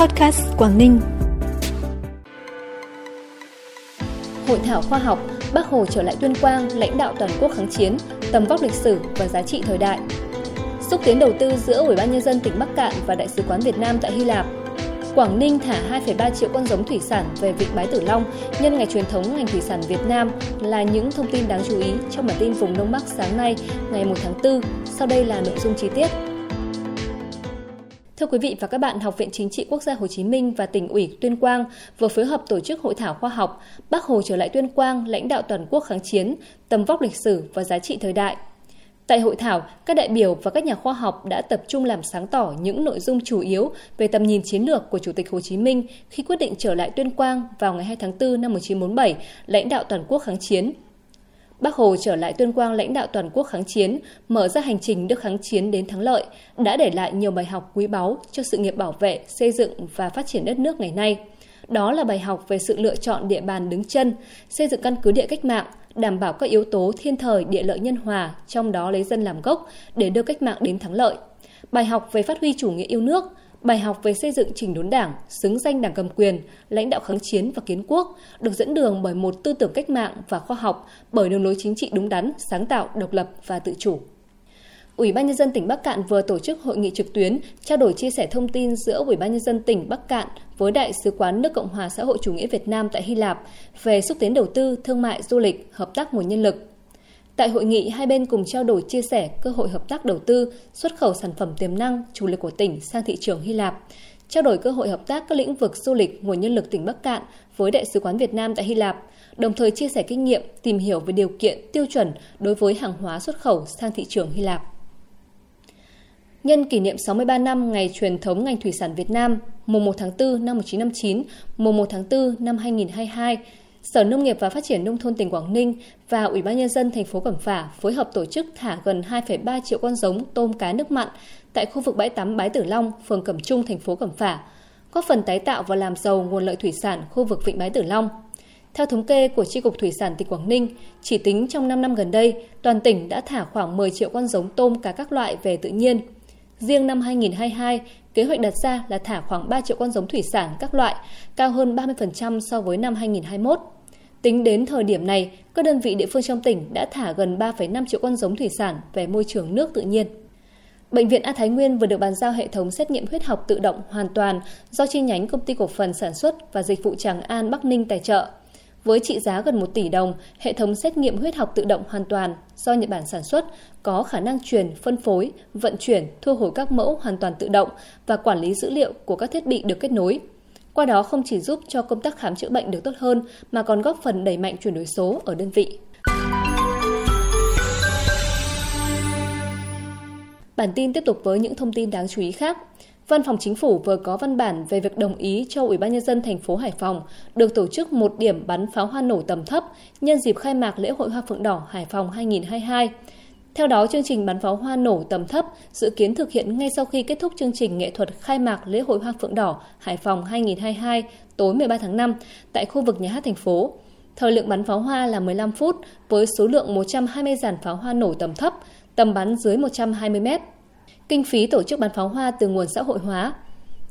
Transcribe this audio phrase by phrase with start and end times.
[0.00, 1.00] Podcast Quảng Ninh.
[4.48, 5.18] Hội thảo khoa học
[5.52, 7.96] Bác Hồ trở lại Tuyên Quang, lãnh đạo toàn quốc kháng chiến,
[8.32, 9.98] tầm vóc lịch sử và giá trị thời đại.
[10.90, 13.42] Xúc tiến đầu tư giữa Ủy ban nhân dân tỉnh Bắc Cạn và Đại sứ
[13.48, 14.46] quán Việt Nam tại Hy Lạp.
[15.14, 18.24] Quảng Ninh thả 2,3 triệu con giống thủy sản về vịnh Bái Tử Long
[18.60, 20.30] nhân ngày truyền thống ngành thủy sản Việt Nam
[20.60, 23.56] là những thông tin đáng chú ý trong bản tin vùng Đông Bắc sáng nay,
[23.92, 24.60] ngày 1 tháng 4.
[24.84, 26.27] Sau đây là nội dung chi tiết.
[28.18, 30.54] Thưa quý vị và các bạn, Học viện Chính trị Quốc gia Hồ Chí Minh
[30.54, 31.64] và tỉnh ủy Tuyên Quang
[31.98, 35.08] vừa phối hợp tổ chức hội thảo khoa học Bác Hồ trở lại Tuyên Quang,
[35.08, 36.34] lãnh đạo toàn quốc kháng chiến,
[36.68, 38.36] tầm vóc lịch sử và giá trị thời đại.
[39.06, 42.02] Tại hội thảo, các đại biểu và các nhà khoa học đã tập trung làm
[42.02, 45.30] sáng tỏ những nội dung chủ yếu về tầm nhìn chiến lược của Chủ tịch
[45.30, 48.40] Hồ Chí Minh khi quyết định trở lại Tuyên Quang vào ngày 2 tháng 4
[48.40, 50.72] năm 1947, lãnh đạo toàn quốc kháng chiến–
[51.60, 53.98] Bác Hồ trở lại Tuyên Quang lãnh đạo toàn quốc kháng chiến,
[54.28, 56.24] mở ra hành trình đưa kháng chiến đến thắng lợi,
[56.58, 59.72] đã để lại nhiều bài học quý báu cho sự nghiệp bảo vệ, xây dựng
[59.96, 61.18] và phát triển đất nước ngày nay.
[61.68, 64.14] Đó là bài học về sự lựa chọn địa bàn đứng chân,
[64.48, 67.62] xây dựng căn cứ địa cách mạng, đảm bảo các yếu tố thiên thời địa
[67.62, 70.92] lợi nhân hòa, trong đó lấy dân làm gốc để đưa cách mạng đến thắng
[70.92, 71.14] lợi.
[71.72, 73.24] Bài học về phát huy chủ nghĩa yêu nước,
[73.62, 77.00] Bài học về xây dựng trình đốn đảng, xứng danh đảng cầm quyền, lãnh đạo
[77.00, 80.38] kháng chiến và kiến quốc, được dẫn đường bởi một tư tưởng cách mạng và
[80.38, 83.74] khoa học, bởi đường lối chính trị đúng đắn, sáng tạo, độc lập và tự
[83.78, 84.00] chủ.
[84.96, 87.78] Ủy ban nhân dân tỉnh Bắc Cạn vừa tổ chức hội nghị trực tuyến trao
[87.78, 90.28] đổi chia sẻ thông tin giữa Ủy ban nhân dân tỉnh Bắc Cạn
[90.58, 93.14] với Đại sứ quán nước Cộng hòa xã hội chủ nghĩa Việt Nam tại Hy
[93.14, 93.42] Lạp
[93.82, 96.68] về xúc tiến đầu tư, thương mại, du lịch, hợp tác nguồn nhân lực.
[97.38, 100.18] Tại hội nghị, hai bên cùng trao đổi chia sẻ cơ hội hợp tác đầu
[100.18, 103.52] tư, xuất khẩu sản phẩm tiềm năng, chủ lực của tỉnh sang thị trường Hy
[103.52, 103.78] Lạp,
[104.28, 106.84] trao đổi cơ hội hợp tác các lĩnh vực du lịch, nguồn nhân lực tỉnh
[106.84, 107.22] Bắc Cạn
[107.56, 110.42] với Đại sứ quán Việt Nam tại Hy Lạp, đồng thời chia sẻ kinh nghiệm,
[110.62, 114.04] tìm hiểu về điều kiện, tiêu chuẩn đối với hàng hóa xuất khẩu sang thị
[114.08, 114.62] trường Hy Lạp.
[116.44, 119.94] Nhân kỷ niệm 63 năm ngày truyền thống ngành thủy sản Việt Nam, mùng 1
[119.98, 121.22] tháng 4 năm 1959,
[121.56, 123.36] mùng 1 tháng 4 năm 2022,
[123.82, 125.74] Sở Nông nghiệp và Phát triển Nông thôn tỉnh Quảng Ninh
[126.08, 129.02] và Ủy ban Nhân dân thành phố Cẩm Phả phối hợp tổ chức thả gần
[129.10, 131.08] 2,3 triệu con giống tôm cá nước mặn
[131.52, 134.40] tại khu vực bãi tắm Bái Tử Long, phường Cẩm Trung, thành phố Cẩm Phả,
[134.92, 137.70] góp phần tái tạo và làm giàu nguồn lợi thủy sản khu vực Vịnh Bái
[137.70, 138.08] Tử Long.
[138.74, 140.68] Theo thống kê của Tri Cục Thủy sản tỉnh Quảng Ninh,
[141.02, 144.26] chỉ tính trong 5 năm gần đây, toàn tỉnh đã thả khoảng 10 triệu con
[144.26, 146.00] giống tôm cá các loại về tự nhiên.
[146.58, 147.80] Riêng năm 2022,
[148.18, 150.94] kế hoạch đặt ra là thả khoảng 3 triệu con giống thủy sản các loại,
[151.36, 153.58] cao hơn 30% so với năm 2021.
[154.22, 157.38] Tính đến thời điểm này, các đơn vị địa phương trong tỉnh đã thả gần
[157.38, 160.06] 3,5 triệu con giống thủy sản về môi trường nước tự nhiên.
[160.90, 163.44] Bệnh viện A Thái Nguyên vừa được bàn giao hệ thống xét nghiệm huyết học
[163.48, 164.40] tự động hoàn toàn
[164.70, 167.64] do chi nhánh công ty cổ phần sản xuất và dịch vụ Tràng An Bắc
[167.64, 168.26] Ninh tài trợ.
[168.88, 171.84] Với trị giá gần 1 tỷ đồng, hệ thống xét nghiệm huyết học tự động
[171.88, 173.44] hoàn toàn do Nhật Bản sản xuất
[173.82, 177.48] có khả năng truyền, phân phối, vận chuyển, thu hồi các mẫu hoàn toàn tự
[177.48, 177.68] động
[178.06, 180.20] và quản lý dữ liệu của các thiết bị được kết nối.
[180.74, 183.22] Qua đó không chỉ giúp cho công tác khám chữa bệnh được tốt hơn
[183.52, 185.78] mà còn góp phần đẩy mạnh chuyển đổi số ở đơn vị.
[190.56, 192.58] Bản tin tiếp tục với những thông tin đáng chú ý khác.
[193.08, 195.92] Văn phòng Chính phủ vừa có văn bản về việc đồng ý cho Ủy ban
[195.92, 197.02] nhân dân thành phố Hải Phòng
[197.36, 199.64] được tổ chức một điểm bắn pháo hoa nổ tầm thấp
[200.00, 202.90] nhân dịp khai mạc lễ hội Hoa Phượng Đỏ Hải Phòng 2022.
[203.54, 206.68] Theo đó, chương trình bắn pháo hoa nổ tầm thấp dự kiến thực hiện ngay
[206.76, 209.60] sau khi kết thúc chương trình nghệ thuật khai mạc lễ hội Hoa Phượng Đỏ
[209.78, 211.02] Hải Phòng 2022
[211.36, 212.14] tối 13 tháng 5
[212.52, 213.72] tại khu vực nhà hát thành phố.
[214.16, 215.76] Thời lượng bắn pháo hoa là 15 phút
[216.08, 218.54] với số lượng 120 dàn pháo hoa nổ tầm thấp,
[218.96, 220.40] tầm bắn dưới 120 mét.
[221.08, 223.32] Kinh phí tổ chức bắn pháo hoa từ nguồn xã hội hóa.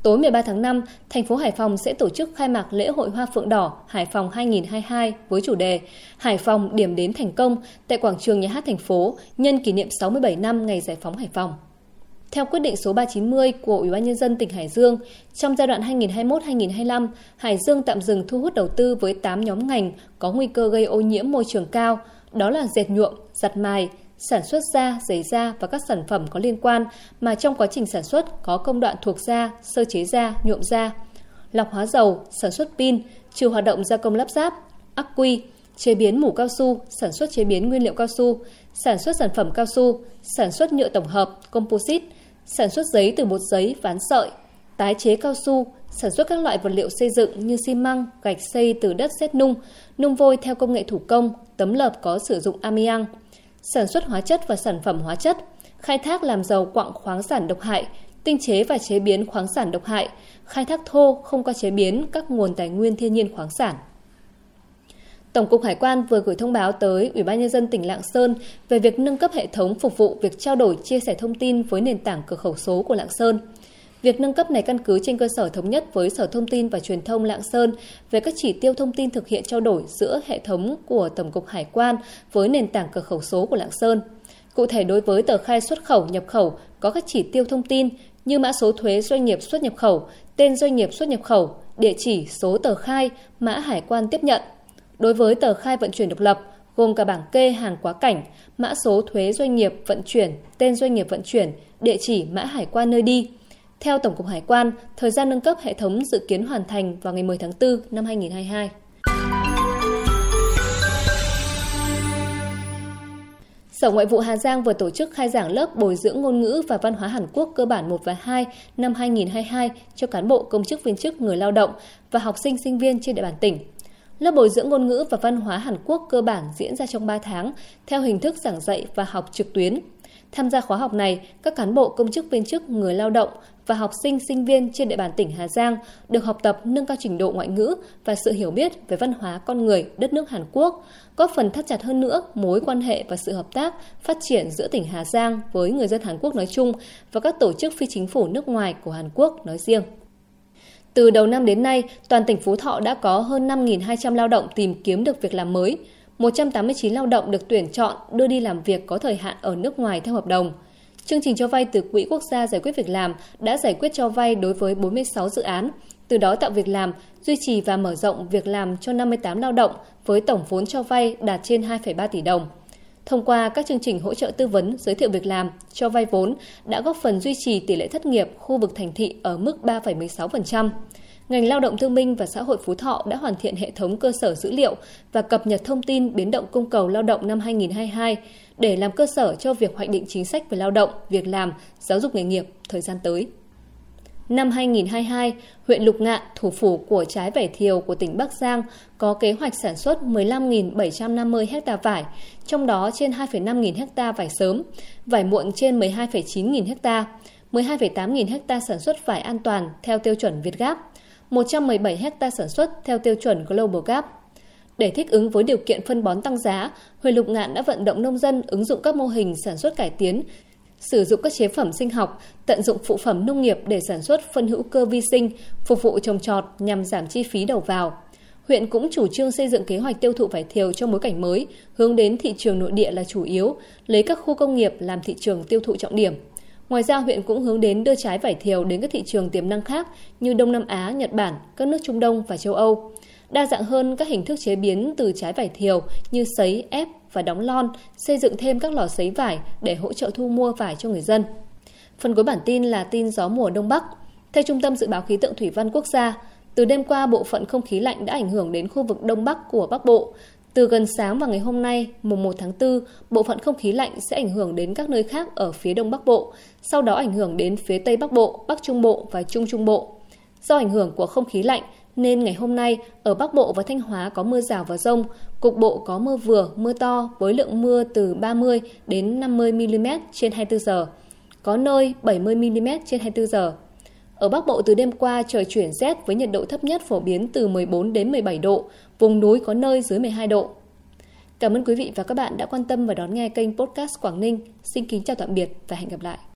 [0.02, 3.10] Tối 13 tháng 5, thành phố Hải Phòng sẽ tổ chức khai mạc lễ hội
[3.10, 5.80] Hoa Phượng Đỏ Hải Phòng 2022 với chủ đề
[6.18, 7.56] Hải Phòng điểm đến thành công
[7.88, 11.16] tại quảng trường nhà hát thành phố nhân kỷ niệm 67 năm ngày giải phóng
[11.16, 11.54] Hải Phòng.
[12.30, 14.98] Theo quyết định số 390 của Ủy ban nhân dân tỉnh Hải Dương,
[15.34, 19.66] trong giai đoạn 2021-2025, Hải Dương tạm dừng thu hút đầu tư với 8 nhóm
[19.66, 21.98] ngành có nguy cơ gây ô nhiễm môi trường cao,
[22.32, 26.26] đó là dệt nhuộm, giặt mài, sản xuất da, giấy da và các sản phẩm
[26.30, 26.84] có liên quan
[27.20, 30.62] mà trong quá trình sản xuất có công đoạn thuộc da, sơ chế da, nhuộm
[30.62, 30.90] da,
[31.52, 33.02] lọc hóa dầu, sản xuất pin,
[33.34, 34.54] trừ hoạt động gia công lắp ráp,
[34.94, 35.42] ắc quy,
[35.76, 38.40] chế biến mủ cao su, sản xuất chế biến nguyên liệu cao su,
[38.74, 40.00] sản xuất sản phẩm cao su,
[40.36, 42.06] sản xuất nhựa tổng hợp, composite,
[42.46, 44.30] sản xuất giấy từ bột giấy, ván sợi,
[44.76, 48.06] tái chế cao su, sản xuất các loại vật liệu xây dựng như xi măng,
[48.22, 49.54] gạch xây từ đất sét nung,
[49.98, 53.04] nung vôi theo công nghệ thủ công, tấm lợp có sử dụng amiang,
[53.62, 55.36] sản xuất hóa chất và sản phẩm hóa chất,
[55.78, 57.86] khai thác làm giàu quặng khoáng sản độc hại,
[58.24, 60.08] tinh chế và chế biến khoáng sản độc hại,
[60.44, 63.74] khai thác thô không qua chế biến các nguồn tài nguyên thiên nhiên khoáng sản.
[65.32, 68.02] Tổng cục Hải quan vừa gửi thông báo tới Ủy ban nhân dân tỉnh Lạng
[68.02, 68.34] Sơn
[68.68, 71.62] về việc nâng cấp hệ thống phục vụ việc trao đổi chia sẻ thông tin
[71.62, 73.40] với nền tảng cửa khẩu số của Lạng Sơn.
[74.02, 76.68] Việc nâng cấp này căn cứ trên cơ sở thống nhất với Sở Thông tin
[76.68, 77.72] và Truyền thông Lạng Sơn
[78.10, 81.30] về các chỉ tiêu thông tin thực hiện trao đổi giữa hệ thống của Tổng
[81.30, 81.96] cục Hải quan
[82.32, 84.00] với nền tảng cửa khẩu số của Lạng Sơn.
[84.54, 87.62] Cụ thể đối với tờ khai xuất khẩu nhập khẩu có các chỉ tiêu thông
[87.62, 87.88] tin
[88.24, 91.54] như mã số thuế doanh nghiệp xuất nhập khẩu, tên doanh nghiệp xuất nhập khẩu,
[91.78, 93.10] địa chỉ số tờ khai,
[93.40, 94.42] mã hải quan tiếp nhận.
[94.98, 96.40] Đối với tờ khai vận chuyển độc lập,
[96.76, 98.24] gồm cả bảng kê hàng quá cảnh,
[98.58, 102.44] mã số thuế doanh nghiệp vận chuyển, tên doanh nghiệp vận chuyển, địa chỉ mã
[102.44, 103.30] hải quan nơi đi.
[103.80, 106.96] Theo Tổng cục Hải quan, thời gian nâng cấp hệ thống dự kiến hoàn thành
[107.00, 108.70] vào ngày 10 tháng 4 năm 2022.
[113.72, 116.62] Sở Ngoại vụ Hà Giang vừa tổ chức khai giảng lớp bồi dưỡng ngôn ngữ
[116.68, 118.46] và văn hóa Hàn Quốc cơ bản 1 và 2
[118.76, 121.70] năm 2022 cho cán bộ công chức viên chức người lao động
[122.10, 123.58] và học sinh sinh viên trên địa bàn tỉnh.
[124.18, 127.06] Lớp bồi dưỡng ngôn ngữ và văn hóa Hàn Quốc cơ bản diễn ra trong
[127.06, 127.52] 3 tháng
[127.86, 129.80] theo hình thức giảng dạy và học trực tuyến.
[130.32, 133.28] Tham gia khóa học này, các cán bộ công chức viên chức người lao động
[133.66, 135.76] và học sinh sinh viên trên địa bàn tỉnh Hà Giang
[136.08, 139.12] được học tập nâng cao trình độ ngoại ngữ và sự hiểu biết về văn
[139.20, 140.86] hóa con người đất nước Hàn Quốc,
[141.16, 144.50] góp phần thắt chặt hơn nữa mối quan hệ và sự hợp tác phát triển
[144.50, 146.72] giữa tỉnh Hà Giang với người dân Hàn Quốc nói chung
[147.12, 149.82] và các tổ chức phi chính phủ nước ngoài của Hàn Quốc nói riêng.
[150.94, 154.48] Từ đầu năm đến nay, toàn tỉnh Phú Thọ đã có hơn 5.200 lao động
[154.54, 155.78] tìm kiếm được việc làm mới.
[156.18, 159.78] 189 lao động được tuyển chọn đưa đi làm việc có thời hạn ở nước
[159.78, 160.52] ngoài theo hợp đồng.
[161.04, 163.92] Chương trình cho vay từ Quỹ Quốc gia giải quyết việc làm đã giải quyết
[163.94, 165.70] cho vay đối với 46 dự án,
[166.08, 166.92] từ đó tạo việc làm,
[167.22, 169.72] duy trì và mở rộng việc làm cho 58 lao động
[170.06, 172.46] với tổng vốn cho vay đạt trên 2,3 tỷ đồng.
[173.06, 176.04] Thông qua các chương trình hỗ trợ tư vấn, giới thiệu việc làm, cho vay
[176.04, 179.36] vốn đã góp phần duy trì tỷ lệ thất nghiệp khu vực thành thị ở
[179.36, 180.70] mức 3,16%.
[181.28, 183.96] Ngành Lao động Thương minh và Xã hội Phú Thọ đã hoàn thiện hệ thống
[183.96, 184.76] cơ sở dữ liệu
[185.12, 188.16] và cập nhật thông tin biến động cung cầu lao động năm 2022
[188.58, 191.52] để làm cơ sở cho việc hoạch định chính sách về lao động, việc làm,
[191.80, 193.26] giáo dục nghề nghiệp thời gian tới.
[194.28, 195.32] Năm 2022,
[195.66, 198.62] huyện Lục Ngạn, thủ phủ của trái vải thiều của tỉnh Bắc Giang,
[198.98, 202.04] có kế hoạch sản xuất 15.750 ha vải,
[202.46, 204.62] trong đó trên 2,5 nghìn ha vải sớm,
[205.06, 207.06] vải muộn trên 12,9 nghìn ha,
[207.52, 210.87] 12,8 nghìn ha sản xuất vải an toàn theo tiêu chuẩn Việt gáp.
[211.30, 214.06] 117 ha sản xuất theo tiêu chuẩn Global Gap.
[214.78, 216.70] Để thích ứng với điều kiện phân bón tăng giá,
[217.02, 219.76] huyện Lục Ngạn đã vận động nông dân ứng dụng các mô hình sản xuất
[219.76, 220.22] cải tiến,
[220.80, 224.02] sử dụng các chế phẩm sinh học, tận dụng phụ phẩm nông nghiệp để sản
[224.02, 225.30] xuất phân hữu cơ vi sinh,
[225.64, 228.02] phục vụ trồng trọt nhằm giảm chi phí đầu vào.
[228.48, 231.20] Huyện cũng chủ trương xây dựng kế hoạch tiêu thụ vải thiều trong bối cảnh
[231.20, 234.74] mới, hướng đến thị trường nội địa là chủ yếu, lấy các khu công nghiệp
[234.78, 236.14] làm thị trường tiêu thụ trọng điểm.
[236.68, 239.48] Ngoài ra, huyện cũng hướng đến đưa trái vải thiều đến các thị trường tiềm
[239.48, 239.88] năng khác
[240.20, 242.92] như Đông Nam Á, Nhật Bản, các nước Trung Đông và châu Âu.
[243.30, 246.88] Đa dạng hơn các hình thức chế biến từ trái vải thiều như sấy, ép
[247.12, 250.52] và đóng lon, xây dựng thêm các lò sấy vải để hỗ trợ thu mua
[250.52, 251.24] vải cho người dân.
[251.98, 253.84] Phần cuối bản tin là tin gió mùa Đông Bắc.
[254.32, 256.22] Theo Trung tâm Dự báo Khí tượng Thủy văn Quốc gia,
[256.54, 259.24] từ đêm qua bộ phận không khí lạnh đã ảnh hưởng đến khu vực Đông
[259.24, 260.12] Bắc của Bắc Bộ.
[260.54, 262.80] Từ gần sáng và ngày hôm nay, mùng 1 tháng 4,
[263.10, 265.90] bộ phận không khí lạnh sẽ ảnh hưởng đến các nơi khác ở phía Đông
[265.90, 269.22] Bắc Bộ, sau đó ảnh hưởng đến phía Tây Bắc Bộ, Bắc Trung Bộ và
[269.22, 269.94] Trung Trung Bộ.
[270.42, 271.62] Do ảnh hưởng của không khí lạnh,
[271.96, 275.04] nên ngày hôm nay ở Bắc Bộ và Thanh Hóa có mưa rào và rông,
[275.40, 279.86] cục bộ có mưa vừa, mưa to với lượng mưa từ 30 đến 50 mm
[280.12, 280.86] trên 24 giờ,
[281.42, 283.52] có nơi 70 mm trên 24 giờ.
[284.18, 287.00] Ở Bắc Bộ từ đêm qua trời chuyển rét với nhiệt độ thấp nhất phổ
[287.00, 288.64] biến từ 14 đến 17 độ,
[288.98, 290.50] vùng núi có nơi dưới 12 độ.
[291.38, 294.00] Cảm ơn quý vị và các bạn đã quan tâm và đón nghe kênh podcast
[294.00, 294.40] Quảng Ninh.
[294.62, 296.18] Xin kính chào tạm biệt và hẹn gặp lại.